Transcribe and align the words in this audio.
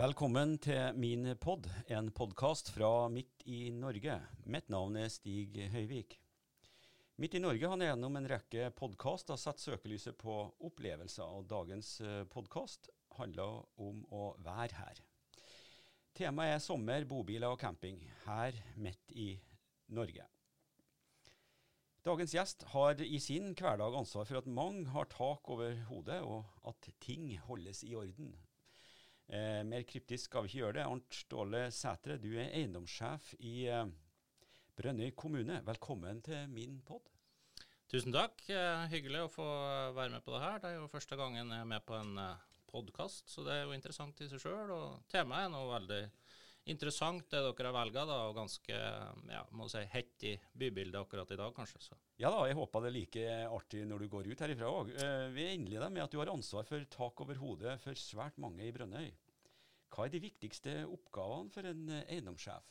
Velkommen 0.00 0.54
til 0.64 0.94
min 0.96 1.26
pod, 1.36 1.66
en 1.92 2.06
podkast 2.16 2.70
fra 2.72 3.10
Midt 3.12 3.42
i 3.52 3.66
Norge. 3.68 4.14
Mitt 4.48 4.70
navn 4.72 4.96
er 4.96 5.10
Stig 5.12 5.58
Høyvik. 5.74 6.14
Midt 7.20 7.36
i 7.36 7.42
Norge 7.42 7.68
har 7.68 7.84
gjennom 7.84 8.16
en 8.16 8.28
rekke 8.32 8.70
podkaster 8.78 9.36
satt 9.36 9.60
søkelyset 9.60 10.16
på 10.16 10.38
opplevelser, 10.70 11.28
og 11.28 11.50
dagens 11.52 11.92
eh, 12.00 12.22
podkast 12.32 12.88
handler 13.18 13.60
om 13.76 14.00
å 14.08 14.32
være 14.40 14.80
her. 14.80 15.04
Temaet 16.16 16.56
er 16.56 16.64
sommer, 16.64 17.04
bobiler 17.04 17.52
og 17.52 17.60
camping 17.60 18.00
her 18.24 18.56
midt 18.80 19.12
i 19.12 19.34
Norge. 19.92 20.24
Dagens 22.08 22.38
gjest 22.38 22.70
har 22.72 23.04
i 23.04 23.20
sin 23.20 23.52
hverdag 23.52 24.00
ansvar 24.00 24.24
for 24.24 24.40
at 24.40 24.48
mange 24.48 24.88
har 24.96 25.12
tak 25.12 25.52
over 25.52 25.76
hodet, 25.92 26.22
og 26.24 26.48
at 26.72 26.94
ting 27.04 27.34
holdes 27.50 27.84
i 27.84 27.98
orden. 28.00 28.32
Eh, 29.30 29.62
mer 29.62 29.84
kryptisk 29.86 30.26
skal 30.26 30.42
vi 30.42 30.50
ikke 30.50 30.58
gjøre 30.64 30.76
det. 30.80 30.84
Arnt 30.90 31.14
Ståle 31.14 31.60
Sætre, 31.70 32.16
du 32.18 32.32
er 32.34 32.50
eiendomssjef 32.50 33.28
i 33.46 33.68
eh, 33.70 33.86
Brønnøy 34.74 35.12
kommune. 35.14 35.60
Velkommen 35.68 36.18
til 36.26 36.48
min 36.50 36.80
pod. 36.82 37.06
Tusen 37.90 38.10
takk. 38.14 38.42
Eh, 38.50 38.88
hyggelig 38.90 39.22
å 39.28 39.30
få 39.30 39.46
være 39.94 40.16
med 40.16 40.24
på 40.26 40.34
det 40.34 40.42
her. 40.42 40.58
Det 40.58 40.72
er 40.72 40.80
jo 40.80 40.90
første 40.90 41.18
gangen 41.20 41.54
jeg 41.54 41.62
er 41.62 41.70
med 41.76 41.86
på 41.86 41.94
en 42.00 42.18
eh, 42.18 42.42
podkast, 42.70 43.30
så 43.30 43.46
det 43.46 43.54
er 43.54 43.64
jo 43.68 43.76
interessant 43.78 44.18
i 44.18 44.28
seg 44.32 44.42
sjøl. 44.42 44.74
Og 44.74 45.06
temaet 45.14 45.46
er 45.46 45.54
noe 45.54 45.70
veldig 45.76 46.02
interessant, 46.70 47.24
det 47.30 47.40
dere 47.40 47.70
har 47.70 47.76
velga, 47.78 48.04
og 48.26 48.36
ganske 48.36 48.76
ja, 49.30 49.40
må 49.56 49.66
si, 49.70 49.82
hett 49.94 50.26
i 50.28 50.34
bybildet 50.58 51.00
akkurat 51.00 51.30
i 51.30 51.38
dag, 51.38 51.54
kanskje. 51.56 51.80
Så. 51.86 51.98
Ja 52.20 52.30
da, 52.34 52.44
jeg 52.50 52.58
håper 52.58 52.84
det 52.84 52.90
er 52.90 52.98
like 52.98 53.26
artig 53.48 53.86
når 53.88 54.04
du 54.04 54.12
går 54.12 54.30
ut 54.30 54.44
herifra 54.44 54.70
òg. 54.70 54.92
Uh, 54.98 55.26
vi 55.34 55.48
innleder 55.54 55.90
med 55.92 56.04
at 56.04 56.14
du 56.14 56.20
har 56.20 56.32
ansvar 56.32 56.68
for 56.68 56.84
tak 56.92 57.24
over 57.24 57.40
hodet 57.40 57.78
for 57.82 57.98
svært 57.98 58.38
mange 58.42 58.66
i 58.66 58.74
Brønnøy. 58.74 59.10
Hva 59.90 60.06
er 60.06 60.14
de 60.14 60.22
viktigste 60.22 60.76
oppgavene 60.86 61.54
for 61.54 61.66
en 61.70 61.88
eh, 61.90 62.06
eiendomssjef? 62.16 62.70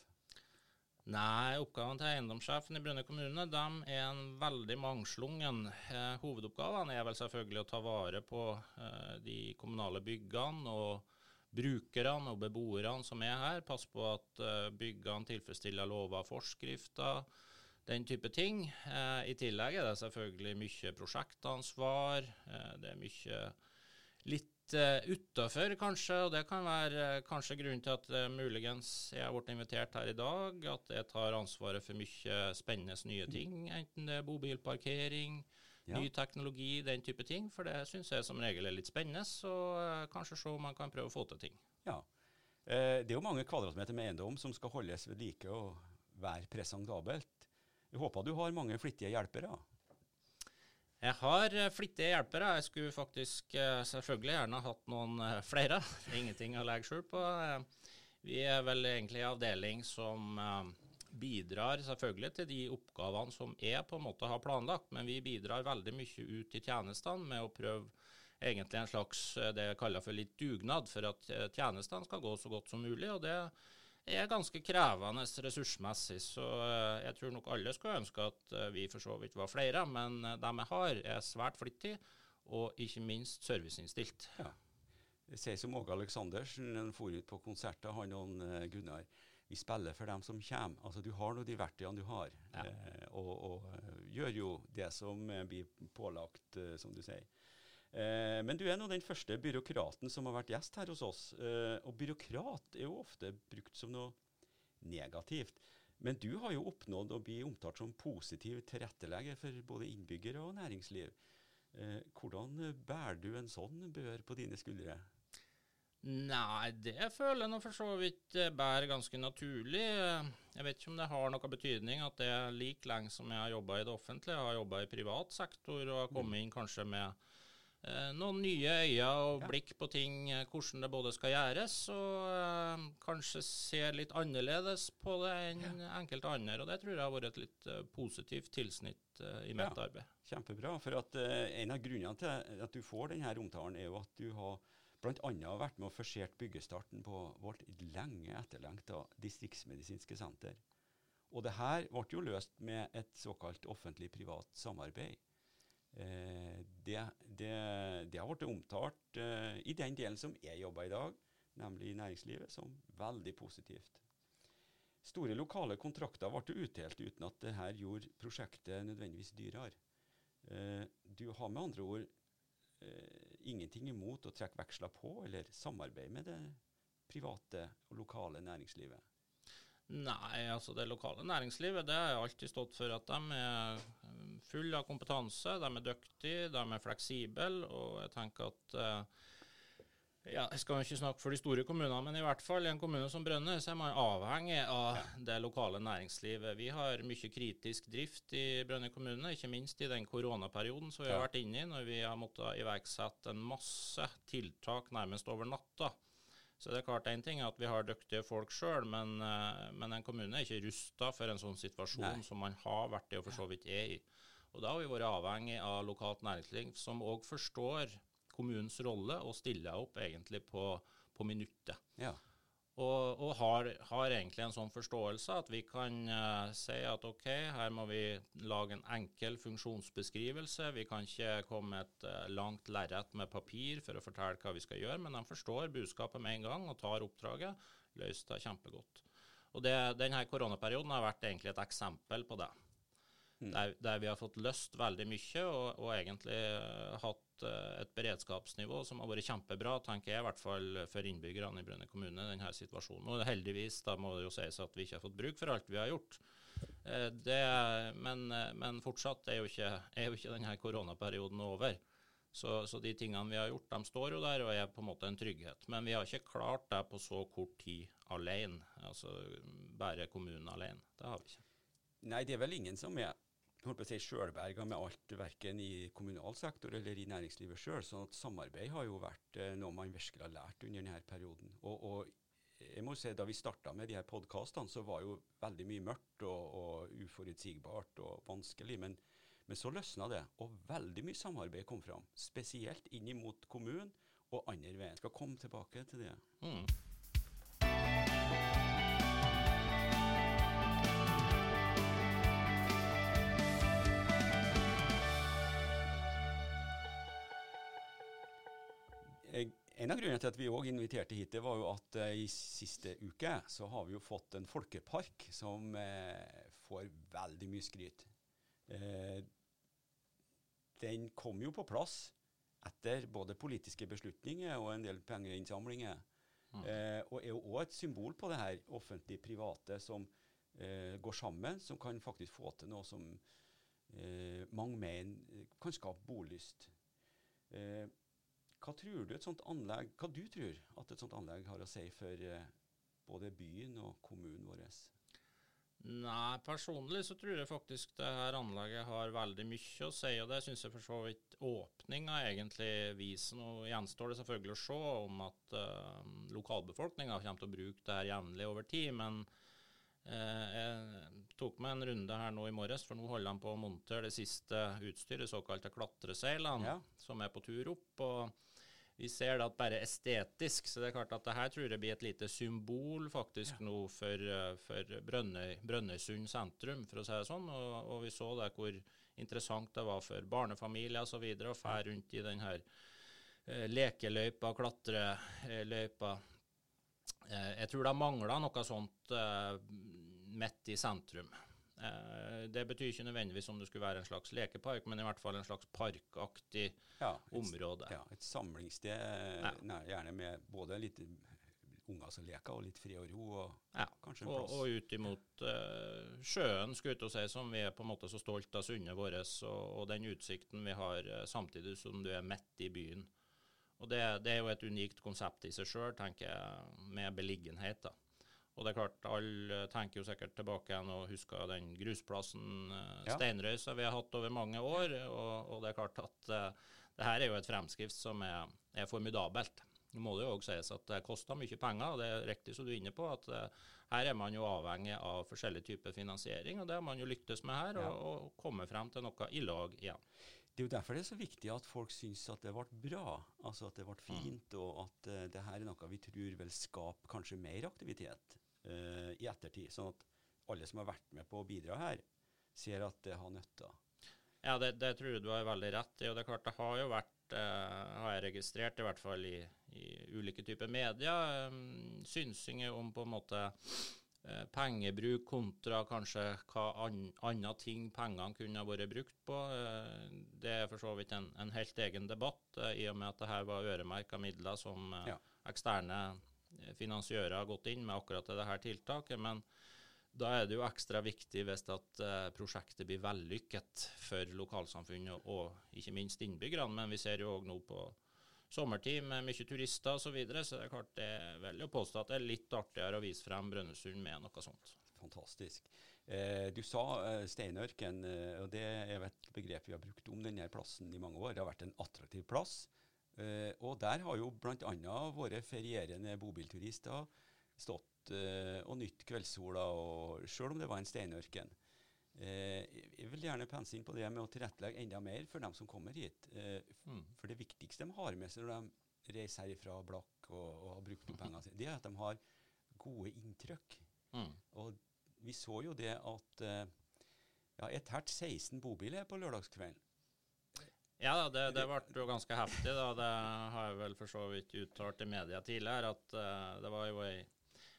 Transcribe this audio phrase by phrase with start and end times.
[1.10, 5.64] Nei, Oppgavene til eiendomssjefen i Brønnøy kommune de er en veldig mangslungen.
[5.90, 11.16] Eh, hovedoppgavene er vel selvfølgelig å ta vare på eh, de kommunale byggene og
[11.56, 13.64] brukerne og beboerne som er her.
[13.66, 17.24] Passe på at eh, byggene tilfredsstiller lover og forskrifter,
[17.90, 18.60] den type ting.
[19.26, 22.28] I tillegg er det selvfølgelig mye prosjektansvar.
[22.78, 23.38] Det er mye
[24.28, 26.18] litt uh, utafor, kanskje.
[26.26, 29.96] Og det kan være uh, kanskje grunnen til at uh, muligens jeg har blitt invitert
[29.98, 30.60] her i dag.
[30.74, 33.56] At jeg tar ansvaret for mye spennende nye ting.
[33.72, 35.40] Enten det er bobilparkering,
[35.86, 35.98] ja.
[35.98, 37.50] ny teknologi, den type ting.
[37.54, 39.24] For det syns jeg som regel er litt spennende.
[39.28, 41.60] Så uh, kanskje se om man kan prøve å få til ting.
[41.88, 42.00] Ja.
[42.70, 45.78] det er jo mange kvadratmeter med eiendom som skal holdes ved like og
[46.20, 47.46] være presentabelt.
[47.90, 49.48] Jeg håper du har mange flittige hjelpere.
[51.00, 52.56] Jeg har eh, flittige hjelpere.
[52.58, 55.78] Jeg skulle faktisk eh, selvfølgelig gjerne hatt noen eh, flere.
[56.10, 57.22] Er ingenting å legge skjul på.
[58.28, 60.36] Vi er vel egentlig en avdeling som
[61.20, 65.64] bidrar selvfølgelig til de oppgavene som jeg på en måte har planlagt, men vi bidrar
[65.64, 67.88] veldig mye ut i tjenestene med å prøve
[68.44, 69.22] egentlig en slags
[69.56, 73.08] det jeg kaller for litt dugnad, for at tjenestene skal gå så godt som mulig.
[73.08, 73.38] og det
[74.06, 78.86] er ganske krevende ressursmessig, så eh, jeg tror nok alle skulle ønske at eh, vi
[78.90, 79.84] for så vidt var flere.
[79.86, 81.98] Men eh, de jeg har, er svært flittige,
[82.50, 84.30] og ikke minst serviceinnstilt.
[84.38, 84.50] Ja.
[85.30, 88.32] Det sier som Åge Aleksandersen han for ut på konserter, han og
[88.72, 89.04] Gunnar.
[89.50, 90.80] Vi spiller for dem som kommer.
[90.86, 92.64] Altså, du har nå de verktøyene du har, ja.
[92.66, 93.68] eh, og, og,
[94.10, 97.22] gjør jo det som blir pålagt, som du sier.
[97.90, 101.22] Eh, men du er nå den første byråkraten som har vært gjest her hos oss.
[101.38, 104.12] Eh, og byråkrat er jo ofte brukt som noe
[104.86, 105.58] negativt.
[106.00, 110.54] Men du har jo oppnådd å bli omtalt som positiv tilrettelegger for både innbyggere og
[110.56, 111.10] næringsliv.
[111.76, 114.96] Eh, hvordan bærer du en sånn bør på dine skuldre?
[116.00, 119.82] Nei, det føler jeg nå for så vidt bærer ganske naturlig.
[120.54, 123.36] Jeg vet ikke om det har noe betydning at det er like lenge som jeg
[123.36, 124.38] har jobba i det offentlige.
[124.38, 127.39] Jeg har jobba i privat sektor og har kommet inn kanskje med Eh,
[128.12, 132.88] noen nye øyne og blikk på ting, eh, hvordan det både skal gjøres, og uh,
[133.00, 135.92] kanskje se litt annerledes på det enn ja.
[136.00, 136.58] enkelte andre.
[136.60, 140.16] Og det tror jeg har vært et litt positivt tilsnitt i mitt ja, arbeid.
[140.28, 140.74] Kjempebra.
[140.80, 141.16] For at,
[141.60, 144.60] en av grunnene til at du får denne omtalen, er jo at du har
[145.00, 145.54] bl.a.
[145.60, 150.56] vært med og forsert byggestarten på vårt lenge etterlengta distriktsmedisinske senter.
[151.30, 155.29] Og det her ble jo løst med et såkalt offentlig-privat samarbeid.
[155.96, 157.54] Eh, det, det,
[158.10, 161.16] det, har blitt omtalt eh, i den delen som jeg jobber i dag,
[161.60, 163.98] nemlig i næringslivet, som veldig positivt.
[165.10, 169.72] Store lokale kontrakter ble utdelt uten at det her gjorde prosjektet nødvendigvis dyrere.
[170.50, 172.08] Eh, du har med andre ord
[173.44, 176.36] ingenting imot å trekke veksler på eller samarbeide med det
[177.10, 179.19] private og lokale næringslivet?
[179.90, 183.80] Nei, altså det lokale næringslivet det har alltid stått for at de er
[184.50, 187.48] fulle av kompetanse, de er dyktige, de er fleksible.
[187.66, 189.26] Og jeg tenker at eh,
[190.30, 192.78] ja, Jeg skal ikke snakke for de store kommunene, men i hvert fall i en
[192.78, 196.58] kommune som Brønnøy så er man avhengig av det lokale næringslivet.
[196.58, 201.10] Vi har mye kritisk drift i Brønnøy kommune, ikke minst i den koronaperioden som vi
[201.10, 205.90] har vært inne i, når vi har måttet iverksette en masse tiltak nærmest over natta.
[206.60, 209.94] Så det er klart en ting at vi har dyktige folk sjøl, men, eh, men,
[209.96, 212.26] en kommune er ikke rusta for en sånn situasjon Nei.
[212.26, 214.00] som man har vært i og for så vidt er i.
[214.52, 217.88] Og Da har vi vært avhengig av lokalt næringsliv som òg forstår
[218.34, 220.74] kommunens rolle og stiller opp egentlig på,
[221.16, 221.78] på minuttet.
[221.96, 222.12] Ja.
[222.78, 227.26] Og, og har, har, egentlig en sånn forståelse at vi kan uh, si at OK,
[227.26, 228.14] her må vi
[228.48, 230.70] lage en enkel funksjonsbeskrivelse.
[230.78, 234.54] Vi kan ikke komme med et uh, langt lerret med papir for å fortelle hva
[234.56, 237.68] vi skal gjøre, men de forstår budskapet med en gang og tar oppdraget.
[238.00, 239.04] Løser det kjempegodt.
[239.58, 242.52] Og det, denne koronaperioden har vært egentlig et eksempel på det.
[243.40, 243.50] Mm.
[243.50, 248.82] Der, der, vi har fått løst veldig mye, og, og egentlig uh, hatt et beredskapsnivå
[248.86, 252.52] som har vært kjempebra, tenker jeg, i hvert fall for innbyggerne i Brønnøy kommune denne
[252.56, 253.08] situasjonen.
[253.08, 255.70] Og heldigvis da må det jo sies at vi ikke har fått bruk for alt
[255.70, 256.20] vi har gjort.
[256.84, 257.40] Uh, det,
[258.00, 258.26] men,
[258.60, 261.78] men, fortsatt er jo, ikke, er jo ikke denne koronaperioden over.
[262.32, 264.90] Så, så, de tingene vi har gjort, de står jo der og er på en
[264.92, 265.66] måte en trygghet.
[265.72, 268.62] Men vi har ikke klart det på så kort tid alene.
[268.86, 269.10] Altså
[269.80, 270.82] bare kommunen alene.
[270.98, 271.46] Det har vi ikke.
[272.10, 273.16] Nei, det er vel ingen som er
[273.64, 277.84] holdt på å si, sjølberga med alt, verken i kommunal sektor eller i næringslivet sjøl.
[277.84, 281.52] Så samarbeid har jo vært eh, noe man virkelig har lært under denne perioden.
[281.62, 282.16] Og, og,
[282.60, 285.86] jeg må si, Da vi starta med de her podkastene, så var jo veldig mye
[285.86, 288.76] mørkt og, og uforutsigbart og vanskelig.
[288.82, 288.96] Men,
[289.48, 292.04] men så løsna det, og veldig mye samarbeid kom fram.
[292.12, 293.92] Spesielt inn mot kommunen
[294.36, 295.00] og andre veien.
[295.00, 296.14] Skal komme tilbake til det.
[296.44, 296.89] Mm.
[309.80, 312.26] En av grunnene til at vi òg inviterte hit, det var jo at uh, i
[312.28, 318.04] siste uke så har vi jo fått en folkepark som uh, får veldig mye skryt.
[318.68, 319.22] Uh,
[320.84, 322.10] den kom jo på plass
[322.68, 326.06] etter både politiske beslutninger og en del pengeinnsamlinger.
[326.50, 326.64] Mm.
[327.14, 330.02] og er jo òg et symbol på det her offentlig-private som
[330.98, 333.04] går sammen, som kan faktisk få til noe som
[334.58, 336.66] mange mener kan skape bolyst.
[337.54, 337.86] Eh,
[338.60, 341.68] hva tror du et sånt anlegg, hva du tror at et sånt anlegg har å
[341.68, 342.48] si for eh,
[343.08, 344.64] både byen og kommunen vår?
[345.80, 350.28] Nei, personlig så tror jeg faktisk det her anlegget har veldig mye å si, og
[350.28, 353.40] det syns jeg for så vidt åpninga egentlig viser.
[353.40, 356.02] Nå gjenstår det selvfølgelig å se om at uh,
[356.36, 359.22] lokalbefolkninga kommer til å bruke det her jevnlig over tid, men
[360.10, 363.60] jeg tok meg en runde her nå i morges, for nå holder han på å
[363.60, 366.76] montere det siste utstyret, såkalte klatreseilene, ja.
[367.00, 368.04] som er på tur opp.
[368.04, 368.40] og
[369.00, 371.80] vi ser det at bare estetisk, så det er klart at det her tror jeg
[371.80, 373.64] blir et lite symbol faktisk ja.
[373.64, 377.46] nå for, eh, for Brønnøy, Brønnøysund sentrum, for å si det sånn.
[377.48, 378.76] Og, og, vi så det hvor
[379.24, 381.24] interessant det var for barnefamilier osv.
[381.24, 386.12] å fære rundt i den her eh, lekeløypa, klatreløypa.
[387.30, 389.54] Eh, jeg tror det mangler noe sånt eh,
[390.40, 391.30] midt i sentrum.
[391.80, 395.22] Eh, det betyr ikke nødvendigvis om det skulle være en slags lekepark, men i hvert
[395.22, 396.68] fall en slags parkaktig
[396.98, 397.90] ja, et, område.
[397.94, 398.94] Ja, et samlingssted,
[399.44, 399.52] ja.
[399.62, 400.98] Nær, gjerne med både litt
[401.90, 403.28] unger som leker, og litt fred og ro.
[403.44, 404.52] Og ja, kanskje en plass.
[404.52, 408.10] Og, og ut imot uh, sjøen, skulle jeg si, som vi er på en måte
[408.10, 409.16] så stolt av sundet vårt,
[409.48, 413.06] og, og, den utsikten vi har samtidig som du er midt i byen.
[413.80, 417.80] Og det, det, er jo et unikt konsept i seg sjøl, tenker jeg, med beliggenhet.
[417.86, 417.94] da.
[418.58, 423.06] Og det er klart, alle tenker jo sikkert tilbake igjen og husker den grusplassen, uh,
[423.06, 423.16] ja.
[423.16, 424.92] steinrøysa vi har hatt over mange år.
[425.08, 428.50] Og, og det er klart at uh, det her er jo et fremskrift som er,
[428.76, 429.64] er formidabelt.
[429.90, 432.52] Nå må det jo også sies at det koster mye penger, og det er riktig
[432.54, 435.96] som du er inne på, at uh, her er man jo avhengig av forskjellige typer
[435.96, 437.88] finansiering, og det har man jo lyktes med her, ja.
[437.88, 440.04] og, og kommet frem til noe i lag igjen.
[440.60, 443.14] Det er jo derfor det er så viktig at folk syns at det ble bra,
[443.48, 444.08] altså at det ble mm.
[444.20, 448.36] fint, og at uh, det her er noe vi tror vil skape kanskje mer aktivitet
[448.68, 449.70] uh, i ettertid.
[449.72, 450.04] Sånn at
[450.52, 452.02] alle som har vært med på å bidra her,
[452.52, 453.70] ser at det har nytta.
[454.44, 456.10] Ja, det, det, tror jeg du har veldig rett i.
[456.10, 459.24] Og det er klart det har jo vært, uh, har jeg registrert, i hvert fall
[459.30, 459.34] i,
[459.80, 463.46] i ulike typer medier, um, synsinger om på en måte
[464.28, 469.38] uh, pengebruk kontra kanskje hva an, andre ting pengene kunne ha vært brukt på.
[469.54, 473.22] Uh, det er for så vidt en, en helt egen debatt, i og med at
[473.22, 475.16] det her var øremerka midler som ja.
[475.48, 476.02] eksterne
[476.76, 479.20] finansiører har gått inn med akkurat til dette tiltaket.
[479.20, 479.42] Men
[480.10, 485.76] da er det jo ekstra viktig hvis at uh, prosjektet blir vellykket for lokalsamfunnet og
[485.78, 486.74] ikke minst innbyggerne.
[486.74, 487.84] Men vi ser jo òg nå på
[488.54, 491.72] sommertid med mye turister osv., så, videre, så det er klart det er veldig å
[491.72, 494.74] påstå at det er litt artigere å vise frem Brønnøysund med noe sånt.
[495.00, 495.70] Fantastisk.
[496.10, 500.24] Eh, du sa eh, steinørken, eh, og det er et begrep vi har brukt om
[500.24, 501.34] denne plassen i mange år.
[501.34, 502.64] Det har vært en attraktiv plass.
[503.20, 504.98] Eh, og der har jo bl.a.
[505.14, 507.06] våre ferierende bobilturister
[507.60, 509.62] stått uh, og nytt kveldssola,
[510.24, 511.50] sjøl om det var en steinørken.
[512.16, 512.79] Jeg
[513.20, 515.92] vil gjerne pense inn på det med å tilrettelegge enda mer for dem som kommer
[515.92, 516.30] hit.
[516.88, 517.04] Mm.
[517.20, 518.70] For det viktigste de har med seg når
[519.06, 521.92] de reiser herifra blakk og, og har brukt opp pengene sine, det er at de
[522.00, 522.20] har
[522.80, 523.78] gode inntrykk.
[524.16, 524.32] Mm.
[524.62, 524.74] Og
[525.24, 526.64] vi så jo det at eh,
[527.60, 529.76] ja, et hvert 16 bobiler på lørdagskvelden.
[531.00, 532.72] Ja, det, det ble jo ganske heftig.
[532.76, 532.90] da.
[532.96, 533.10] Det
[533.54, 537.00] har jeg vel for så vidt uttalt i media tidligere, at uh, det var jo
[537.06, 537.22] ei,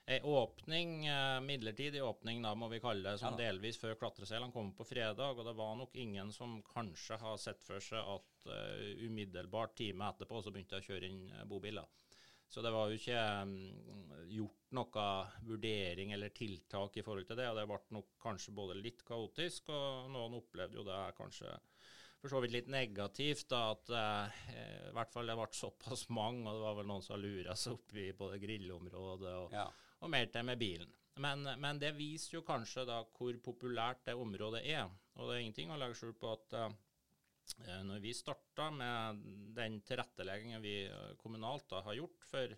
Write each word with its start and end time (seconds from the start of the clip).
ei 0.05 0.21
åpning, 0.21 1.07
eh, 1.07 1.41
midlertidig 1.41 2.03
åpning, 2.03 2.41
da 2.41 2.55
må 2.55 2.67
vi 2.67 2.79
kalle 2.79 3.11
det, 3.11 3.19
som 3.21 3.35
Ja 3.37 3.45
delvis 3.51 3.77
før 3.77 3.95
klatreseilene 3.99 4.51
kom 4.51 4.73
på 4.75 4.85
fredag. 4.87 5.37
Og 5.37 5.45
det 5.45 5.53
var 5.55 5.75
nok 5.77 5.95
ingen 5.95 6.31
som 6.33 6.61
kanskje 6.73 7.19
har 7.21 7.37
sett 7.37 7.63
for 7.63 7.79
seg 7.79 8.01
at 8.01 8.47
uh, 8.49 9.05
umiddelbart 9.05 9.75
time 9.77 10.09
etterpå 10.09 10.41
så 10.41 10.51
begynte 10.51 10.79
jeg 10.79 10.83
å 10.83 10.89
kjøre 10.91 11.09
inn 11.09 11.21
eh, 11.31 11.45
bobiler. 11.45 11.87
Så 12.51 12.59
det 12.65 12.73
var 12.73 12.89
jo 12.89 12.97
ikke 12.99 13.19
um, 13.45 13.53
gjort 14.27 14.73
noe 14.75 15.05
vurdering 15.47 16.11
eller 16.11 16.33
tiltak 16.35 16.97
i 16.99 17.03
forhold 17.05 17.29
til 17.29 17.37
det, 17.39 17.47
og 17.47 17.55
det 17.55 17.67
ble 17.69 17.79
nok 17.95 18.09
kanskje 18.19 18.55
både 18.57 18.75
litt 18.75 19.05
kaotisk, 19.07 19.69
og 19.71 20.09
noen 20.11 20.35
opplevde 20.41 20.81
jo 20.81 20.83
det 20.83 20.99
kanskje 21.15 21.53
for 22.21 22.29
så 22.29 22.41
vidt 22.43 22.53
litt 22.53 22.67
negativt, 22.69 23.47
da, 23.49 23.61
at 23.73 23.93
eh, 23.97 24.41
i 24.91 24.91
hvert 24.93 25.13
fall 25.13 25.31
det 25.31 25.37
ble 25.39 25.47
såpass 25.57 26.05
mange, 26.19 26.43
og 26.43 26.59
det 26.59 26.65
var 26.67 26.75
vel 26.81 26.91
noen 26.91 27.05
som 27.05 27.21
lura 27.21 27.55
seg 27.57 27.79
opp 27.79 27.95
i 27.97 28.11
både 28.17 28.41
grillområdet 28.43 29.37
og, 29.45 29.55
Ja. 29.55 29.69
Og 30.01 30.11
mer 30.11 30.29
til 30.33 30.45
med 30.47 30.59
bilen. 30.61 30.91
Men, 31.21 31.43
men 31.59 31.79
det 31.81 31.91
viser 31.97 32.37
jo 32.37 32.45
kanskje 32.47 32.85
da 32.87 33.01
hvor 33.17 33.35
populært 33.43 34.05
det 34.07 34.15
området 34.17 34.63
er. 34.65 34.87
Og 35.19 35.27
det 35.27 35.35
er 35.35 35.43
ingenting 35.43 35.73
å 35.73 35.77
legge 35.79 35.97
skjul 35.99 36.15
på 36.17 36.31
at 36.31 36.55
eh, 36.57 37.81
når 37.85 38.01
vi 38.03 38.13
starta 38.15 38.69
med 38.73 39.21
den 39.57 39.81
tilretteleggingen 39.85 40.63
vi 40.63 40.75
eh, 40.87 41.13
kommunalt 41.21 41.67
da 41.69 41.83
har 41.85 41.99
gjort 41.99 42.27
for 42.29 42.55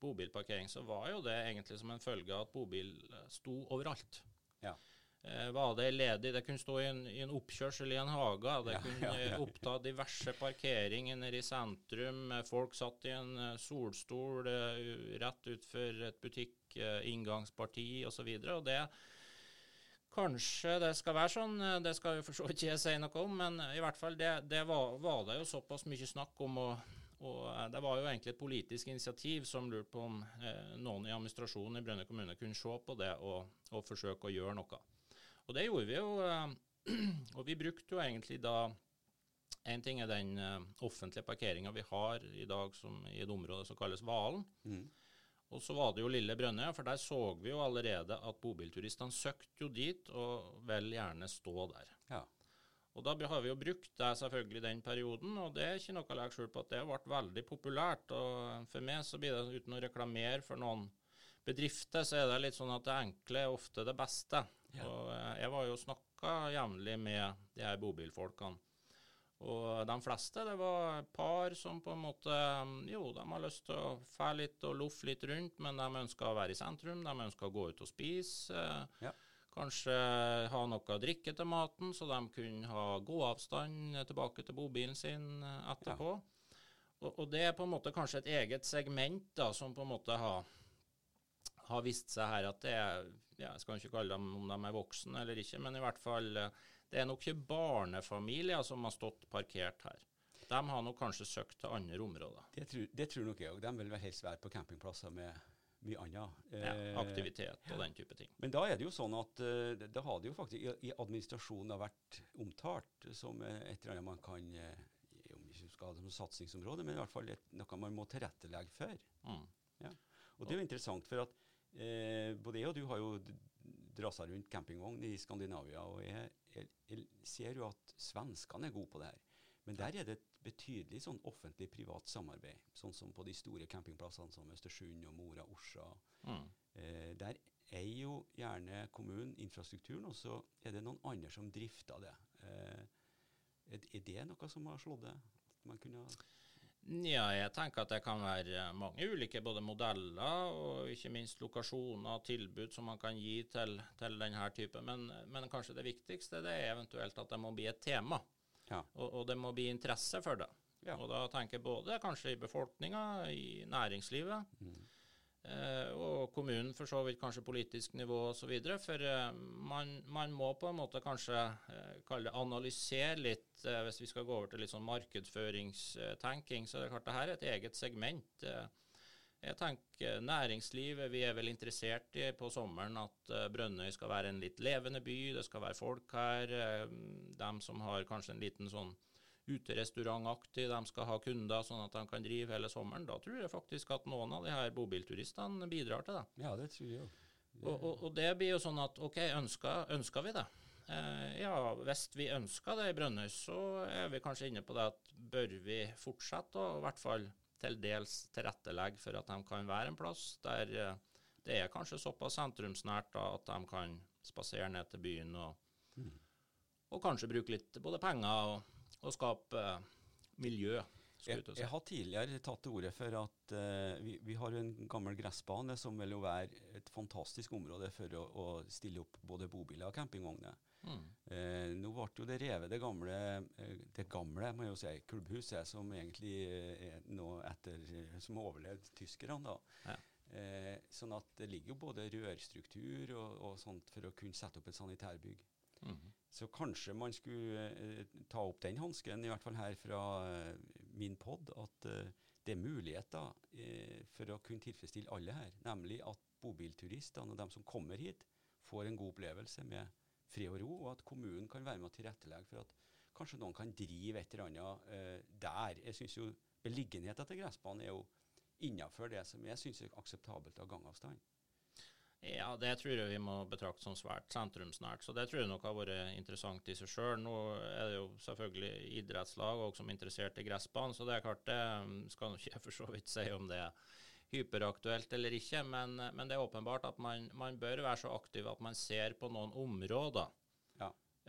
bobilparkering, 0.00 0.68
så 0.72 0.82
var 0.88 1.10
jo 1.12 1.20
det 1.24 1.36
egentlig 1.44 1.76
som 1.78 1.92
en 1.92 2.02
følge 2.02 2.32
av 2.32 2.46
at 2.46 2.54
bobil 2.54 2.94
eh, 3.10 3.26
sto 3.32 3.60
overalt. 3.68 4.22
Ja. 4.64 4.74
Eh, 5.22 5.50
var 5.52 5.74
det 5.76 5.90
ledig? 5.92 6.30
Det 6.32 6.40
kunne 6.46 6.58
stå 6.58 6.78
i 6.80 6.86
en, 6.88 7.00
i 7.06 7.20
en 7.20 7.32
oppkjørsel 7.36 7.92
i 7.92 7.98
en 8.00 8.08
hage. 8.08 8.54
Det 8.64 8.72
Ja, 8.72 8.80
kunne 8.80 9.04
ja, 9.04 9.12
ja, 9.18 9.26
ja. 9.26 9.34
eh, 9.36 9.42
oppta 9.44 9.74
diverse 9.84 10.32
parkeringer 10.38 11.16
nede 11.20 11.36
i 11.38 11.44
sentrum. 11.44 12.32
eh, 12.32 12.42
Folk 12.48 12.74
satt 12.74 13.04
i 13.04 13.12
en 13.12 13.34
eh, 13.38 13.56
solstol 13.60 14.48
eh, 14.48 15.18
rett 15.20 15.50
utfor 15.54 16.00
et 16.08 16.20
butikk-inngangsparti 16.24 17.88
osv. 18.08 18.30
Og 18.56 18.64
det 18.70 18.80
Kanskje 20.10 20.72
det 20.82 20.94
skal 20.98 21.14
være 21.14 21.30
sånn, 21.36 21.52
eh, 21.62 21.76
det 21.84 21.92
skal 21.94 22.16
jo 22.18 22.24
for 22.26 22.34
så 22.40 22.48
vidt 22.48 22.64
jeg 22.66 22.80
si 22.82 22.96
noe 22.98 23.20
om, 23.22 23.36
men 23.38 23.60
i 23.76 23.82
hvert 23.84 23.98
fall 24.00 24.16
det, 24.18 24.32
det 24.50 24.64
var, 24.66 24.96
var 25.04 25.20
det 25.28 25.36
jo 25.38 25.44
såpass 25.52 25.84
mye 25.86 26.08
snakk 26.08 26.40
om. 26.48 26.58
og 26.64 26.96
og 27.20 27.42
eh, 27.52 27.66
Det 27.68 27.82
var 27.84 27.98
jo 28.00 28.06
egentlig 28.08 28.32
et 28.32 28.40
politisk 28.40 28.88
initiativ 28.88 29.44
som 29.44 29.68
lurte 29.70 29.92
på 29.92 30.00
om 30.08 30.22
eh, 30.40 30.72
noen 30.80 31.04
i 31.06 31.12
administrasjonen 31.12 31.76
i 31.76 31.84
Brønnøy 31.84 32.06
kommune 32.08 32.34
kunne 32.40 32.56
se 32.56 32.72
på 32.86 32.96
det 32.96 33.12
og, 33.20 33.44
og 33.76 33.84
forsøke 33.84 34.26
å 34.30 34.32
gjøre 34.32 34.56
noe. 34.56 34.80
Og 35.50 35.56
det 35.56 35.66
gjorde 35.66 35.88
vi 35.90 35.98
jo. 35.98 36.12
Eh, 36.22 36.54
og 37.38 37.42
vi 37.46 37.58
brukte 37.58 37.96
jo 37.96 38.00
egentlig 38.02 38.38
da 38.42 38.70
En 39.68 39.82
ting 39.84 39.98
er 40.00 40.08
den 40.08 40.38
eh, 40.40 40.62
offentlige 40.86 41.26
parkeringa 41.26 41.72
vi 41.74 41.82
har 41.90 42.22
i 42.24 42.46
dag 42.48 42.72
som, 42.74 43.02
i 43.10 43.18
et 43.20 43.30
område 43.30 43.66
som 43.68 43.76
kalles 43.76 44.00
Valen. 44.06 44.44
Mm. 44.64 44.86
Og 45.50 45.62
så 45.62 45.74
var 45.74 45.92
det 45.92 46.04
jo 46.04 46.08
Lille 46.08 46.36
Brønnøy, 46.38 46.70
for 46.72 46.86
der 46.86 47.00
så 47.02 47.18
vi 47.42 47.50
jo 47.50 47.58
allerede 47.60 48.16
at 48.16 48.38
bobilturistene 48.40 49.12
søkte 49.12 49.66
jo 49.66 49.68
dit 49.68 50.08
og 50.14 50.62
vil 50.68 50.92
gjerne 50.94 51.28
stå 51.28 51.66
der. 51.74 51.92
Ja. 52.14 52.22
Og 52.94 53.04
da 53.04 53.14
har 53.32 53.42
vi 53.42 53.50
jo 53.50 53.58
brukt 53.58 53.90
det 53.98 54.10
selvfølgelig 54.22 54.62
den 54.62 54.80
perioden, 54.86 55.36
og 55.42 55.52
det 55.58 55.66
er 55.66 55.82
ikke 55.82 55.96
noe 55.98 56.08
å 56.08 56.18
legge 56.20 56.38
skjul 56.38 56.48
på 56.54 56.62
at 56.62 56.72
det 56.72 56.84
ble 56.86 57.00
veldig 57.12 57.44
populært. 57.50 58.14
Og 58.14 58.70
for 58.70 58.86
meg 58.86 59.02
så 59.06 59.20
blir 59.20 59.34
det, 59.34 59.60
uten 59.60 59.76
å 59.76 59.82
reklamere 59.82 60.40
for 60.46 60.62
noen 60.62 60.86
bedrifter, 61.46 62.06
så 62.06 62.22
er 62.22 62.30
det 62.30 62.40
litt 62.46 62.56
sånn 62.56 62.72
at 62.74 62.86
det 62.86 62.96
enkle 62.96 63.44
er 63.44 63.58
ofte 63.58 63.84
det 63.86 63.98
beste. 63.98 64.46
Ja. 64.76 64.86
Og 64.86 65.12
eh, 65.14 65.40
jeg 65.42 65.52
var 65.54 65.68
jo 65.68 65.78
snakka 65.80 66.34
jevnlig 66.54 66.98
med 67.00 67.46
de 67.56 67.64
her 67.66 67.80
bobilfolkene. 67.80 68.58
Og 69.40 69.86
de 69.88 69.94
fleste, 70.04 70.42
det 70.44 70.54
var 70.60 71.06
par 71.16 71.54
som 71.56 71.78
på 71.80 71.94
en 71.94 72.02
måte 72.02 72.34
Jo, 72.90 73.06
de 73.16 73.22
har 73.24 73.40
lyst 73.40 73.64
til 73.70 73.78
å 73.78 73.94
fære 74.12 74.36
litt 74.42 74.66
og 74.68 74.76
loffe 74.82 75.08
litt 75.08 75.24
rundt, 75.24 75.56
men 75.64 75.80
de 75.80 75.86
ønsker 76.02 76.28
å 76.28 76.34
være 76.36 76.52
i 76.52 76.58
sentrum. 76.58 77.00
De 77.06 77.14
ønsker 77.24 77.48
å 77.48 77.54
gå 77.54 77.68
ut 77.70 77.80
og 77.80 77.88
spise. 77.88 78.52
eh, 78.52 79.06
Ja. 79.06 79.12
Kanskje 79.50 79.94
ha 80.52 80.60
noe 80.70 80.94
å 80.94 81.00
drikke 81.02 81.32
til 81.34 81.48
maten, 81.48 81.90
så 81.92 82.06
de 82.06 82.18
kunne 82.36 82.68
ha 82.70 82.98
gåavstand 83.02 83.96
tilbake 84.06 84.44
til 84.46 84.54
bobilen 84.54 84.94
sin 84.94 85.42
etterpå. 85.42 85.72
etterpå. 85.72 86.12
Og, 87.00 87.18
og 87.18 87.30
det 87.32 87.40
er 87.48 87.52
på 87.56 87.64
en 87.64 87.72
måte 87.72 87.92
kanskje 87.92 88.18
et 88.20 88.30
eget 88.44 88.68
segment 88.68 89.24
da, 89.34 89.50
som 89.56 89.74
på 89.74 89.82
en 89.82 89.88
måte 89.88 90.16
har, 90.20 90.44
har 91.70 91.84
vist 91.86 92.12
seg 92.12 92.30
her 92.30 92.50
at 92.50 92.62
det 92.64 92.74
er 92.76 93.08
ja, 93.40 93.54
Jeg 93.54 93.62
skal 93.62 93.80
ikke 93.80 93.94
kalle 93.94 94.16
dem 94.16 94.26
om 94.36 94.50
de 94.50 94.58
er 94.68 94.76
voksne 94.76 95.22
eller 95.22 95.38
ikke, 95.40 95.60
men 95.64 95.78
i 95.78 95.82
hvert 95.82 96.00
fall 96.02 96.28
eh, 96.36 96.62
det 96.90 97.00
er 97.00 97.06
nok 97.06 97.22
ikke 97.22 97.46
barnefamilier 97.48 98.64
som 98.66 98.82
har 98.84 98.94
stått 98.94 99.28
parkert 99.30 99.84
her. 99.86 100.06
De 100.50 100.58
har 100.68 100.82
nok 100.82 100.98
kanskje 100.98 101.28
søkt 101.28 101.60
til 101.62 101.70
andre 101.70 102.00
områder. 102.02 102.48
Det, 102.56 102.66
tror, 102.72 102.88
det 102.98 103.06
tror 103.12 103.28
nok 103.28 103.40
jeg 103.40 103.52
òg. 103.54 103.60
De 103.62 103.70
vil 103.78 103.92
vel 103.92 104.02
helst 104.02 104.24
være 104.26 104.40
på 104.42 104.50
campingplasser 104.50 105.12
med 105.14 105.36
mye 105.86 106.00
annet. 106.02 106.40
Ja, 106.50 106.72
Eh, 106.74 106.98
aktivitet 106.98 107.70
og 107.70 107.78
den 107.78 107.94
type 107.94 108.16
ting. 108.18 108.32
Men 108.42 108.52
da 108.52 108.64
er 108.66 108.74
det 108.76 108.84
jo 108.84 108.90
sånn 108.92 109.14
at 109.16 109.42
eh, 109.46 109.76
det, 109.78 110.02
har 110.02 110.18
det 110.20 110.32
jo 110.32 110.36
faktisk 110.36 110.82
i, 110.82 110.90
administrasjonen 110.90 111.76
har 111.76 111.84
vært 111.84 112.18
omtalt 112.42 113.06
som 113.14 113.38
et 113.46 113.78
eller 113.78 113.94
annet 113.94 114.08
man 114.10 114.20
kan 114.24 114.50
Om 115.30 115.46
ikke 115.54 115.70
skal 115.70 115.92
ha 115.92 115.94
det 115.94 116.02
som 116.08 116.16
satsingsområde, 116.24 116.82
men 116.82 116.98
i 116.98 117.00
hvert 117.00 117.14
fall 117.14 117.30
et, 117.30 117.46
noe 117.54 117.78
man 117.78 117.94
må 117.94 118.08
tilrettelegge 118.10 118.74
for. 118.74 119.06
Mm. 119.30 119.46
Og 120.40 120.48
det 120.48 120.54
er 120.54 120.58
jo 120.58 120.66
interessant, 120.66 121.06
for 121.06 121.22
at 121.22 121.38
eh, 121.78 122.34
både 122.40 122.62
jeg 122.62 122.70
og 122.70 122.76
du 122.76 122.84
har 122.90 123.00
jo 123.02 123.14
drassa 123.96 124.26
rundt 124.26 124.48
campingvogn 124.50 125.04
i 125.04 125.16
Skandinavia, 125.20 125.82
og 125.82 126.02
jeg, 126.04 126.30
jeg, 126.54 126.68
jeg 126.88 127.06
ser 127.26 127.58
jo 127.58 127.68
at 127.68 127.94
svenskene 128.00 128.70
er 128.70 128.74
gode 128.74 128.90
på 128.92 129.02
det 129.02 129.10
her. 129.10 129.20
Men 129.68 129.76
der 129.78 130.00
er 130.00 130.06
det 130.08 130.16
et 130.16 130.28
betydelig 130.42 131.02
sånn 131.04 131.20
offentlig-privat 131.28 132.08
samarbeid, 132.08 132.70
sånn 132.74 132.94
som 132.96 133.12
på 133.12 133.26
de 133.28 133.34
store 133.36 133.68
campingplassene 133.70 134.32
som 134.32 134.52
Østersund 134.54 135.04
og 135.06 135.14
Mora, 135.18 135.44
Orsa. 135.52 135.84
Mm. 136.26 136.46
Eh, 136.80 137.10
der 137.20 137.38
eier 137.76 138.00
jo 138.00 138.14
gjerne 138.34 138.86
kommunen 138.94 139.36
infrastrukturen, 139.44 140.08
og 140.08 140.16
så 140.16 140.40
er 140.64 140.74
det 140.74 140.82
noen 140.84 141.00
andre 141.06 141.30
som 141.30 141.50
drifter 141.52 142.00
det. 142.02 142.14
Eh, 142.48 142.82
er, 143.76 144.02
det 144.06 144.26
noe 144.26 144.48
som 144.50 144.66
har 144.70 144.80
slått 144.82 145.04
det? 145.04 145.14
At 145.60 145.68
man 145.70 145.78
kunne 145.78 146.06
Ja, 146.88 147.26
jeg 147.36 147.52
tenker 147.54 147.82
at 147.84 147.88
det 147.92 148.00
kan 148.02 148.22
være 148.24 148.72
mange 148.74 149.04
ulike 149.12 149.40
både 149.44 149.60
modeller 149.62 150.48
og 150.50 150.88
ikke 150.90 151.10
minst 151.12 151.40
lokasjoner 151.40 152.16
og 152.16 152.24
tilbud 152.26 152.72
som 152.72 152.88
man 152.88 152.98
kan 152.98 153.14
gi 153.20 153.42
til, 153.52 153.76
til 154.00 154.16
denne 154.18 154.46
typen. 154.56 154.84
Men, 154.88 155.04
men 155.30 155.48
kanskje 155.52 155.76
det 155.76 155.84
viktigste 155.86 156.40
det 156.42 156.50
er 156.56 156.72
eventuelt 156.72 157.18
at 157.20 157.30
det 157.30 157.38
må 157.38 157.52
bli 157.54 157.68
et 157.70 157.80
tema, 157.84 158.18
Ja. 158.70 158.80
og, 158.94 159.14
og 159.20 159.26
det 159.26 159.36
må 159.38 159.52
bli 159.52 159.68
interesse 159.70 160.22
for 160.22 160.36
det. 160.40 160.48
Ja. 160.86 160.94
Og 160.96 161.08
da 161.10 161.26
tenker 161.28 161.58
jeg 161.58 161.64
både 161.64 161.98
kanskje 162.00 162.32
i 162.32 162.40
befolkninga, 162.40 163.04
i 163.30 163.64
næringslivet, 163.68 164.46
Mm. 164.60 164.86
Eh, 165.48 165.92
og 165.94 166.32
kommunen 166.34 166.72
for 166.76 166.90
så 166.90 167.02
vidt 167.06 167.20
kanskje 167.20 167.44
politisk 167.46 167.94
nivå 167.98 168.18
osv. 168.30 168.52
For 168.84 169.04
eh, 169.06 169.30
man, 169.70 169.94
man 170.08 170.34
må 170.36 170.52
på 170.60 170.70
en 170.70 170.78
måte 170.80 171.02
kanskje 171.04 171.38
eh, 171.38 171.94
kalle 172.08 172.30
det 172.30 172.36
analysere 172.40 173.16
litt, 173.20 173.48
hvis 173.60 174.00
vi 174.02 174.10
skal 174.10 174.26
gå 174.28 174.36
over 174.36 174.52
til 174.52 174.62
litt 174.64 174.72
sånn 174.72 174.86
markedsføringstenking, 174.86 176.68
så 176.68 176.78
det 176.78 176.88
er 176.88 176.94
klart 176.94 177.08
det 177.08 177.16
her 177.16 177.26
er 177.28 177.34
et 177.36 177.48
eget 177.56 177.76
segment. 177.76 178.46
Jeg 179.40 179.56
tenker 179.56 180.20
næringslivet, 180.24 181.08
vi 181.12 181.22
er 181.24 181.36
vel 181.36 181.48
interessert 181.48 182.16
i 182.20 182.26
på 182.36 182.48
sommeren 182.52 182.96
at 183.00 183.30
Brønnøy 183.52 183.88
skal 183.92 184.12
være 184.12 184.32
en 184.32 184.40
litt 184.40 184.60
levende 184.64 185.00
by, 185.04 185.18
det 185.36 185.44
skal 185.46 185.64
være 185.64 185.78
folk 185.78 186.12
her. 186.16 186.52
dem 187.40 187.60
som 187.64 187.80
har 187.84 188.08
kanskje 188.08 188.34
en 188.34 188.42
liten 188.44 188.68
sånn 188.72 188.92
uterestaurantaktig, 189.50 190.68
de 190.70 190.78
skal 190.88 191.08
ha 191.08 191.18
kunder 191.24 191.64
sånn 191.66 191.82
at 191.84 191.96
de 191.96 192.04
kan 192.10 192.22
drive 192.24 192.54
hele 192.54 192.70
sommeren. 192.72 193.06
Da 193.08 193.18
tror 193.22 193.40
jeg 193.42 193.50
faktisk 193.52 193.90
at 193.96 194.06
noen 194.10 194.32
av 194.36 194.46
de 194.46 194.54
her 194.54 194.70
bobilturistene 194.76 195.68
bidrar 195.70 196.06
til 196.06 196.18
det. 196.20 196.24
ja, 196.44 196.54
det 196.56 196.70
tror 196.74 196.88
jeg 196.90 197.02
òg. 197.04 197.18
Og, 197.60 197.74
og, 197.74 198.02
og 198.06 198.14
det 198.16 198.30
blir 198.40 198.54
jo 198.54 198.62
sånn 198.62 198.78
at 198.80 198.98
OK, 199.04 199.18
ønsker, 199.36 199.90
ønsker 199.92 200.24
vi 200.24 200.32
det? 200.32 200.46
Eh, 200.90 201.40
ja, 201.42 201.52
hvis 201.84 202.06
vi 202.16 202.30
ønsker 202.32 202.78
det 202.78 202.88
i 202.90 202.94
Brønnøy, 202.96 203.28
så 203.30 203.58
er 203.84 204.08
vi 204.10 204.22
kanskje 204.24 204.48
inne 204.48 204.62
på 204.66 204.74
det 204.78 204.86
at 204.94 205.10
bør 205.34 205.52
vi 205.66 205.82
fortsette 206.00 206.58
å 206.58 206.78
i 206.78 206.84
hvert 206.86 206.98
fall 207.02 207.26
til 207.60 207.76
dels 207.82 208.14
tilrettelegge 208.32 209.02
for 209.02 209.18
at 209.18 209.28
de 209.28 209.36
kan 209.50 209.68
være 209.68 209.92
en 209.92 209.98
plass 209.98 210.38
der 210.42 210.72
eh, 210.72 210.94
det 211.44 211.58
er 211.60 211.70
kanskje 211.72 211.98
såpass 212.00 212.38
sentrumsnært 212.38 213.12
da, 213.14 213.26
at 213.36 213.46
de 213.48 213.68
kan 213.68 213.94
spasere 214.24 214.68
ned 214.72 214.88
til 214.92 215.02
byen 215.04 215.34
og, 215.36 215.66
Mm. 215.98 216.12
og 216.94 217.00
kanskje 217.02 217.28
bruke 217.28 217.50
litt 217.50 217.76
både 217.82 217.98
penger 218.00 218.50
og, 218.54 218.68
og 219.00 219.14
skape 219.16 219.60
eh, 219.60 219.92
miljø. 220.44 220.80
Jeg, 221.26 221.44
jeg 221.52 221.68
har 221.68 221.82
tidligere 221.84 222.38
tatt 222.40 222.62
til 222.64 222.78
orde 222.78 222.90
for 222.96 223.12
at 223.18 223.52
uh, 223.52 223.98
vi, 224.00 224.14
vi 224.24 224.38
har 224.40 224.54
en 224.56 224.70
gammel 224.88 225.18
gressbane 225.18 225.74
som 225.76 225.98
vil 226.00 226.14
jo 226.14 226.22
være 226.24 226.78
et 226.78 226.88
fantastisk 226.94 227.52
område 227.58 227.90
for 227.92 228.14
å, 228.16 228.22
å 228.24 228.46
stille 228.72 229.02
opp 229.02 229.18
både 229.28 229.50
bobiler 229.52 229.90
og 229.90 229.98
campingvogner. 229.98 230.56
Mm. 230.88 231.02
Uh, 231.30 231.72
nå 231.76 231.90
ble 231.92 232.06
jo 232.16 232.26
det 232.28 232.38
revet, 232.40 232.70
det 232.72 232.80
gamle, 232.80 233.16
eh, 233.60 233.74
det 233.96 234.06
gamle 234.10 234.52
må 234.56 234.64
jeg 234.64 234.72
jo 234.72 234.78
si, 234.80 234.94
klubbhuset, 235.12 235.68
som 235.68 235.92
egentlig 235.92 236.36
eh, 236.46 236.86
er 236.88 237.10
noe 237.16 237.42
etter, 237.50 237.82
eh, 237.98 238.16
som 238.22 238.40
har 238.40 238.48
overlevd 238.50 238.92
tyskerne. 239.02 239.42
da. 239.44 239.58
Ja. 239.90 239.98
Uh, 240.30 240.76
sånn 240.86 241.10
at 241.16 241.26
det 241.40 241.48
ligger 241.50 241.72
jo 241.72 241.80
både 241.80 242.04
rørstruktur 242.12 243.10
og, 243.18 243.30
og, 243.48 243.54
sånt 243.58 243.88
for 243.90 244.06
å 244.06 244.12
kunne 244.14 244.36
sette 244.38 244.60
opp 244.60 244.68
et 244.70 244.78
sanitærbygg. 244.78 245.40
-hmm. 245.88 246.12
Så 246.30 246.46
kanskje 246.46 246.94
man 246.94 247.12
skulle 247.12 247.70
eh, 247.70 248.06
ta 248.28 248.38
opp 248.38 248.60
den 248.62 248.78
hansken, 248.78 249.24
i 249.24 249.28
hvert 249.28 249.42
fall 249.42 249.56
her 249.56 249.74
fra 249.74 250.00
eh, 250.30 250.56
min 250.94 251.16
pod, 251.16 251.50
at 251.56 251.86
eh, 251.86 252.12
det 252.46 252.52
er 252.52 252.62
muligheter 252.62 253.32
eh, 253.52 254.04
for 254.14 254.30
å 254.30 254.38
kunne 254.38 254.62
tilfredsstille 254.62 255.10
alle 255.12 255.32
her. 255.32 255.50
Nemlig 255.64 256.00
at 256.06 256.28
bobilturistene 256.40 257.32
og 257.32 257.38
de 257.38 257.50
som 257.50 257.64
kommer 257.64 257.96
hit, 257.96 258.24
får 258.70 258.86
en 258.86 258.96
god 258.96 259.08
opplevelse 259.08 259.64
med 259.64 259.88
fred 260.30 260.48
og 260.48 260.60
ro, 260.62 260.70
og 260.84 260.92
at 260.92 261.04
kommunen 261.04 261.48
kan 261.48 261.66
være 261.66 261.78
med 261.78 261.90
å 261.90 261.94
tilrettelegge 261.96 262.46
for 262.46 262.62
at 262.62 262.78
kanskje 263.16 263.40
noen 263.40 263.56
kan 263.56 263.74
drive 263.76 264.20
et 264.20 264.34
eller 264.34 264.46
annet 264.46 264.88
eh, 264.94 265.18
der. 265.42 265.82
Jeg 265.84 265.94
synes 265.94 266.16
jo 266.16 266.30
Beliggenheten 266.60 267.24
til 267.24 267.38
gressbanen 267.40 267.80
er 267.80 267.88
jo 267.88 268.02
innenfor 268.68 269.08
det 269.08 269.22
som 269.24 269.44
jeg 269.46 269.56
syns 269.58 269.78
er 269.80 269.94
akseptabelt 269.96 270.58
av 270.60 270.68
gangavstand. 270.68 271.16
Ja, 272.20 272.50
det 272.60 272.74
tror 272.80 272.92
jeg 272.92 273.08
vi 273.08 273.20
må 273.22 273.38
betrakte 273.48 273.86
som 273.86 273.94
svært 273.96 274.26
sentrumsnært. 274.32 275.04
Så 275.04 275.14
det 275.16 275.24
tror 275.30 275.40
jeg 275.40 275.48
nok 275.48 275.64
har 275.64 275.76
vært 275.78 276.18
interessant 276.18 276.68
i 276.68 276.76
seg 276.76 276.90
sjøl. 276.92 277.14
Nå 277.22 277.36
er 277.56 277.86
det 277.88 277.96
jo 277.96 278.10
selvfølgelig 278.26 278.72
idrettslag 279.00 279.62
òg 279.64 279.78
som 279.78 279.88
er 279.88 279.96
interessert 279.96 280.36
i 280.36 280.44
gressbanen, 280.44 280.96
så 280.96 281.08
det 281.08 281.16
er 281.16 281.24
klart 281.24 281.46
det 281.48 281.62
skal 282.12 282.34
nok 282.34 282.44
ikke 282.44 282.62
for 282.66 282.76
så 282.76 282.90
vidt 282.92 283.08
si 283.08 283.24
om 283.32 283.48
det 283.48 283.62
er 283.64 283.96
hyperaktuelt 284.30 285.16
eller 285.16 285.34
ikke, 285.34 285.64
men, 285.66 285.96
men 286.14 286.28
det 286.28 286.36
er 286.36 286.44
åpenbart 286.44 286.84
at 286.86 287.00
man, 287.02 287.24
man, 287.34 287.56
bør 287.58 287.82
være 287.82 288.04
så 288.04 288.12
aktiv 288.14 288.46
at 288.46 288.60
man 288.62 288.76
ser 288.78 289.16
på 289.18 289.32
noen 289.32 289.50
områder 289.58 290.28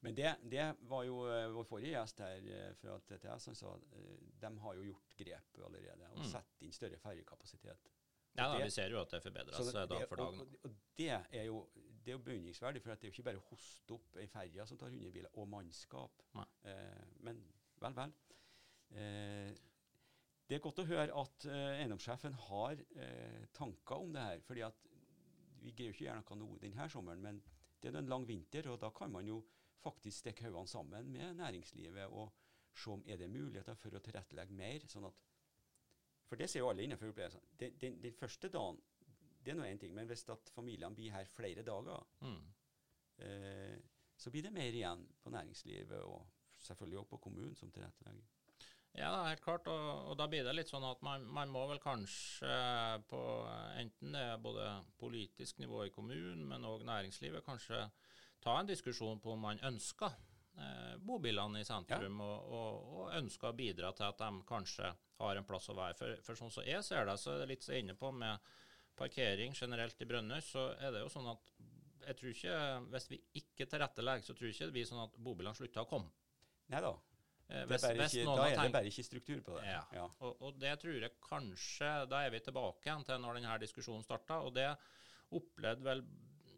Men 0.00 0.14
det, 0.14 0.34
det 0.52 0.66
var 0.88 1.04
jo 1.04 1.22
eh, 1.28 1.46
vår 1.54 1.64
forrige 1.68 1.92
gjest 1.94 2.18
her 2.24 2.46
eh, 2.56 2.72
fra 2.80 2.98
TTS 3.08 3.46
som 3.50 3.54
sa 3.58 3.74
uh, 3.76 4.18
de 4.40 4.50
har 4.64 4.74
jo 4.78 4.84
gjort 4.90 5.16
grep 5.16 5.60
allerede 5.66 6.08
og 6.12 6.18
Mm. 6.20 6.30
satt 6.30 6.62
inn 6.66 6.72
større 6.72 6.98
ferjekapasitet. 6.98 7.90
Ja, 8.36 8.46
da, 8.46 8.58
Det- 8.58 8.64
vi 8.64 8.70
ser 8.70 8.90
jo 8.90 9.00
at 9.00 9.10
det 9.10 9.22
forbedres 9.22 9.74
eh, 9.74 9.86
dag 9.88 10.08
for 10.08 10.16
dag. 10.16 10.26
Og, 10.26 10.36
nå. 10.36 10.42
og, 10.42 10.58
og 10.64 10.74
det 10.96 11.10
er 11.10 11.44
jo 11.44 11.64
det 12.00 12.14
er 12.14 12.16
jo 12.16 12.24
beundringsverdig, 12.24 12.80
for 12.82 12.94
det 12.94 13.04
er 13.04 13.08
jo 13.10 13.12
ikke 13.12 13.22
bare 13.26 13.36
å 13.42 13.48
hoste 13.50 13.92
opp 13.92 14.16
ei 14.16 14.26
ferje 14.26 14.64
som 14.66 14.78
tar 14.80 14.88
100 14.88 15.10
biler, 15.12 15.28
og 15.36 15.48
mannskap. 15.52 16.22
Eh, 16.64 17.02
men 17.20 17.42
vel, 17.82 17.92
vel. 17.98 18.14
Eh, 18.96 19.52
det 20.48 20.56
er 20.56 20.62
godt 20.64 20.80
å 20.82 20.86
høre 20.88 21.12
at 21.20 21.44
eh, 21.46 21.82
eiendomssjefen 21.82 22.32
har 22.48 22.80
eh, 22.96 23.44
tanker 23.54 24.00
om 24.02 24.12
det 24.16 24.24
her. 24.24 24.40
fordi 24.40 24.64
at 24.66 24.80
vi 25.60 25.74
greier 25.76 25.92
ikke 25.92 26.06
å 26.06 26.08
gjøre 26.08 26.24
noe 26.24 26.38
nå 26.40 26.58
denne 26.62 26.88
sommeren, 26.90 27.20
men 27.22 27.42
det 27.80 27.92
er 27.92 27.98
en 28.00 28.08
lang 28.10 28.24
vinter, 28.26 28.66
og 28.72 28.80
da 28.80 28.88
kan 28.96 29.12
man 29.12 29.28
jo 29.28 29.42
faktisk 29.82 30.18
stikke 30.22 30.46
hodene 30.48 30.68
sammen 30.70 31.10
med 31.12 31.34
næringslivet 31.40 32.06
og 32.12 32.32
se 32.76 32.90
om 32.94 33.02
er 33.06 33.16
det 33.20 33.30
muligheter 33.30 33.74
for 33.78 33.96
å 33.96 34.00
tilrettelegge 34.04 34.54
mer. 34.56 34.86
sånn 34.88 35.08
at 35.08 35.26
For 36.30 36.36
det 36.38 36.46
ser 36.50 36.60
jo 36.62 36.68
alle 36.70 36.84
innenfor 36.86 37.10
opplevelsen. 37.10 37.40
Den, 37.58 37.78
den, 37.80 37.96
den 38.02 38.12
første 38.14 38.48
dagen 38.48 38.78
det 39.42 39.50
er 39.54 39.56
nå 39.56 39.64
én 39.64 39.78
ting, 39.80 39.94
men 39.96 40.06
hvis 40.06 40.26
at 40.28 40.50
familiene 40.54 40.94
blir 40.94 41.10
her 41.14 41.24
flere 41.24 41.62
dager, 41.64 42.04
Mm. 42.20 42.42
eh, 43.18 43.78
så 44.16 44.30
blir 44.30 44.42
det 44.42 44.52
mer 44.52 44.68
igjen 44.72 45.06
på 45.22 45.30
næringslivet 45.32 46.02
og 46.04 46.26
selvfølgelig 46.60 46.98
også 46.98 47.10
på 47.10 47.16
kommunen 47.24 47.56
som 47.56 47.70
tilrettelegger. 47.72 48.22
Ja, 48.94 49.08
det 49.10 49.18
er 49.20 49.28
helt 49.28 49.42
klart. 49.44 49.66
Og, 49.70 50.10
og 50.10 50.16
da 50.18 50.26
blir 50.28 50.44
det 50.44 50.54
litt 50.54 50.68
sånn 50.68 50.84
at 50.84 51.00
man, 51.02 51.24
man 51.24 51.48
må 51.48 51.62
vel 51.70 51.78
kanskje 51.80 52.50
på 53.08 53.20
enten 53.80 54.12
det 54.12 54.20
er 54.32 54.42
både 54.42 54.66
politisk 54.98 55.58
nivå 55.62 55.84
i 55.86 55.92
kommunen, 55.94 56.42
men 56.50 56.66
òg 56.68 56.84
næringslivet, 56.84 57.44
kanskje 57.46 57.84
ta 58.40 58.58
en 58.60 58.66
diskusjon 58.70 59.20
på 59.20 59.32
om 59.34 59.40
man 59.40 59.58
ønsker 59.68 60.12
eh, 60.58 60.96
bobilene 60.98 61.60
i 61.60 61.64
sentrum, 61.68 62.20
og, 62.24 62.52
og, 62.52 62.88
og 63.00 63.14
ønsker 63.20 63.50
å 63.50 63.56
bidra 63.56 63.92
til 63.96 64.08
at 64.08 64.18
de 64.18 64.30
kanskje 64.48 64.92
har 65.20 65.36
en 65.36 65.44
plass 65.48 65.68
å 65.68 65.76
være. 65.76 65.94
For, 65.98 66.16
for 66.24 66.34
sånn 66.40 66.50
som 66.54 66.64
jeg 66.64 66.82
ser 66.86 67.04
det, 67.06 67.18
så 67.20 67.34
er 67.34 67.42
det 67.42 67.50
litt 67.52 67.66
så 67.66 67.76
inne 67.76 67.94
på 67.98 68.10
med 68.12 68.38
parkering 68.96 69.52
generelt 69.56 70.00
i 70.00 70.08
Brønnøy, 70.08 70.40
så 70.44 70.70
er 70.80 70.92
det 70.92 71.04
jo 71.04 71.12
sånn 71.12 71.28
at 71.32 71.52
jeg 72.00 72.16
tror 72.16 72.30
ikke, 72.32 72.54
Hvis 72.94 73.06
vi 73.10 73.16
ikke 73.42 73.66
tilrettelegger, 73.68 74.24
så 74.24 74.34
tror 74.34 74.46
jeg 74.48 74.54
ikke 74.56 74.66
det 74.70 74.76
blir 74.78 74.86
sånn 74.88 75.02
at 75.04 75.16
bobilene 75.20 75.54
slutter 75.54 75.82
å 75.84 75.88
komme. 75.88 76.08
Nei 76.72 76.80
da. 76.80 76.94
Eh, 77.50 77.60
er 77.60 77.66
hvis- 77.66 77.84
hvis 77.98 78.14
ikke, 78.22 78.36
da 78.38 78.46
er 78.48 78.56
det 78.62 78.72
bare 78.72 78.88
ikke 78.88 79.04
struktur 79.04 79.40
på 79.44 79.56
det. 79.58 79.66
Ja. 79.68 79.82
Ja. 79.92 80.06
Og, 80.20 80.40
og 80.40 80.58
det 80.58 80.72
tror 80.80 80.96
jeg 80.96 81.10
kanskje 81.20 81.90
Da 82.08 82.22
er 82.24 82.30
vi 82.30 82.40
tilbake 82.40 82.86
igjen 82.88 83.04
til 83.04 83.18
når 83.20 83.34
denne 83.40 83.58
diskusjonen 83.60 84.04
starta. 84.06 84.40
Og 84.46 84.54
det 84.54 84.68
opplevde 85.30 85.84
vel 85.84 86.02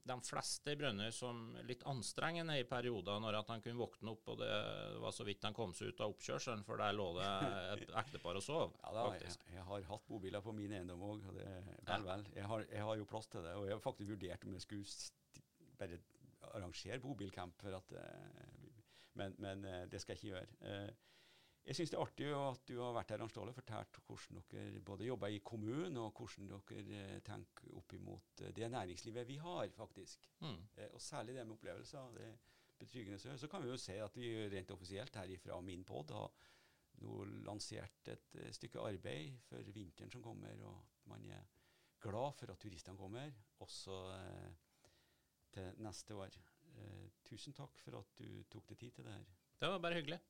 de 0.02 0.16
fleste 0.26 0.72
i 0.72 0.78
Brønnøy 0.78 1.10
som 1.14 1.40
litt 1.68 1.84
anstrengende 1.88 2.56
i 2.58 2.64
perioder, 2.66 3.20
når 3.22 3.38
at 3.38 3.52
han 3.52 3.62
kunne 3.62 3.78
våkne 3.78 4.10
opp 4.12 4.32
og 4.32 4.40
det 4.40 4.50
var 5.02 5.14
så 5.14 5.26
vidt 5.26 5.46
han 5.46 5.54
kom 5.54 5.74
seg 5.78 5.92
ut 5.92 6.02
av 6.02 6.14
oppkjørselen, 6.14 6.64
for 6.66 6.82
der 6.82 6.96
lå 6.96 7.06
det 7.18 7.28
et 7.76 7.92
ektepar 8.02 8.38
og 8.40 8.44
sov. 8.44 8.74
Ja, 8.82 8.94
da, 8.96 9.04
jeg, 9.20 9.36
jeg, 9.52 9.66
har 9.68 9.86
hatt 9.92 10.08
bobiler 10.08 10.42
på 10.42 10.54
min 10.56 10.74
eiendom 10.74 11.04
òg. 11.06 11.22
Vel, 11.36 11.44
ja. 11.86 12.00
vel. 12.08 12.26
Jeg 12.34 12.50
har, 12.50 12.66
jeg 12.66 12.88
har, 12.88 12.98
jo 12.98 13.08
plass 13.12 13.30
til 13.30 13.46
det. 13.46 13.54
Og 13.60 13.68
jeg 13.68 13.76
har 13.76 13.84
faktisk 13.84 14.10
vurdert 14.14 14.48
om 14.48 14.58
jeg 14.58 14.66
skulle 14.66 15.70
bare 15.78 16.00
arrangere 16.52 17.00
bobilcamp. 17.02 17.62
For 17.62 17.78
at, 17.78 17.96
men, 19.20 19.38
men, 19.38 19.64
det 19.92 20.02
skal 20.02 20.16
jeg 20.16 20.22
ikke 20.22 20.34
gjøre. 20.34 20.82
Jeg 21.62 21.78
syns 21.78 21.92
det 21.92 21.96
er 21.98 22.02
artig 22.02 22.28
at 22.34 22.62
du 22.66 22.78
har 22.80 22.94
vært 22.96 23.12
her 23.14 23.22
Arne 23.22 23.42
og 23.52 23.54
fortalt 23.54 23.98
hvordan 24.02 24.40
dere 24.50 24.80
både 24.82 25.06
jobber 25.06 25.30
i 25.30 25.42
kommunen, 25.46 25.98
og 26.02 26.16
hvordan 26.18 26.48
dere 26.50 26.96
eh, 26.98 27.20
tenker 27.22 27.76
opp 27.78 27.94
imot 27.94 28.42
eh, 28.42 28.50
det 28.56 28.70
næringslivet 28.72 29.28
vi 29.28 29.36
har, 29.38 29.68
faktisk. 29.76 30.26
Mm. 30.42 30.56
Eh, 30.74 30.88
og 30.90 31.02
særlig 31.02 31.36
det 31.36 31.44
med 31.46 31.54
opplevelser. 31.54 32.16
det 32.16 32.24
er 32.26 32.40
betryggende. 32.82 33.20
Så, 33.22 33.36
så 33.38 33.48
kan 33.48 33.62
vi 33.62 33.70
jo 33.70 33.78
se 33.78 34.00
at 34.02 34.18
vi 34.18 34.32
rent 34.50 34.74
offisielt 34.74 35.20
her 35.20 35.30
ifra 35.30 35.60
min 35.62 35.84
pod 35.86 36.10
har 36.10 36.34
nå 37.02 37.22
lansert 37.46 38.10
et 38.10 38.36
stykke 38.54 38.82
arbeid 38.82 39.38
for 39.46 39.70
vinteren 39.74 40.10
som 40.10 40.22
kommer, 40.22 40.58
og 40.66 40.82
at 40.82 41.06
man 41.14 41.30
er 41.30 41.46
glad 42.02 42.34
for 42.40 42.50
at 42.50 42.58
turistene 42.58 42.98
kommer, 42.98 43.30
også 43.62 44.02
til 45.54 45.80
neste 45.82 46.18
år. 46.18 46.36
Tusen 47.26 47.54
takk 47.54 47.78
for 47.80 48.02
at 48.02 48.18
du 48.18 48.42
tok 48.50 48.68
deg 48.74 48.82
tid 48.82 48.98
til 48.98 49.06
det 49.06 49.14
her. 49.14 49.26
Det 49.62 49.70
var 49.70 49.82
bare 49.82 49.98
hyggelig. 50.02 50.20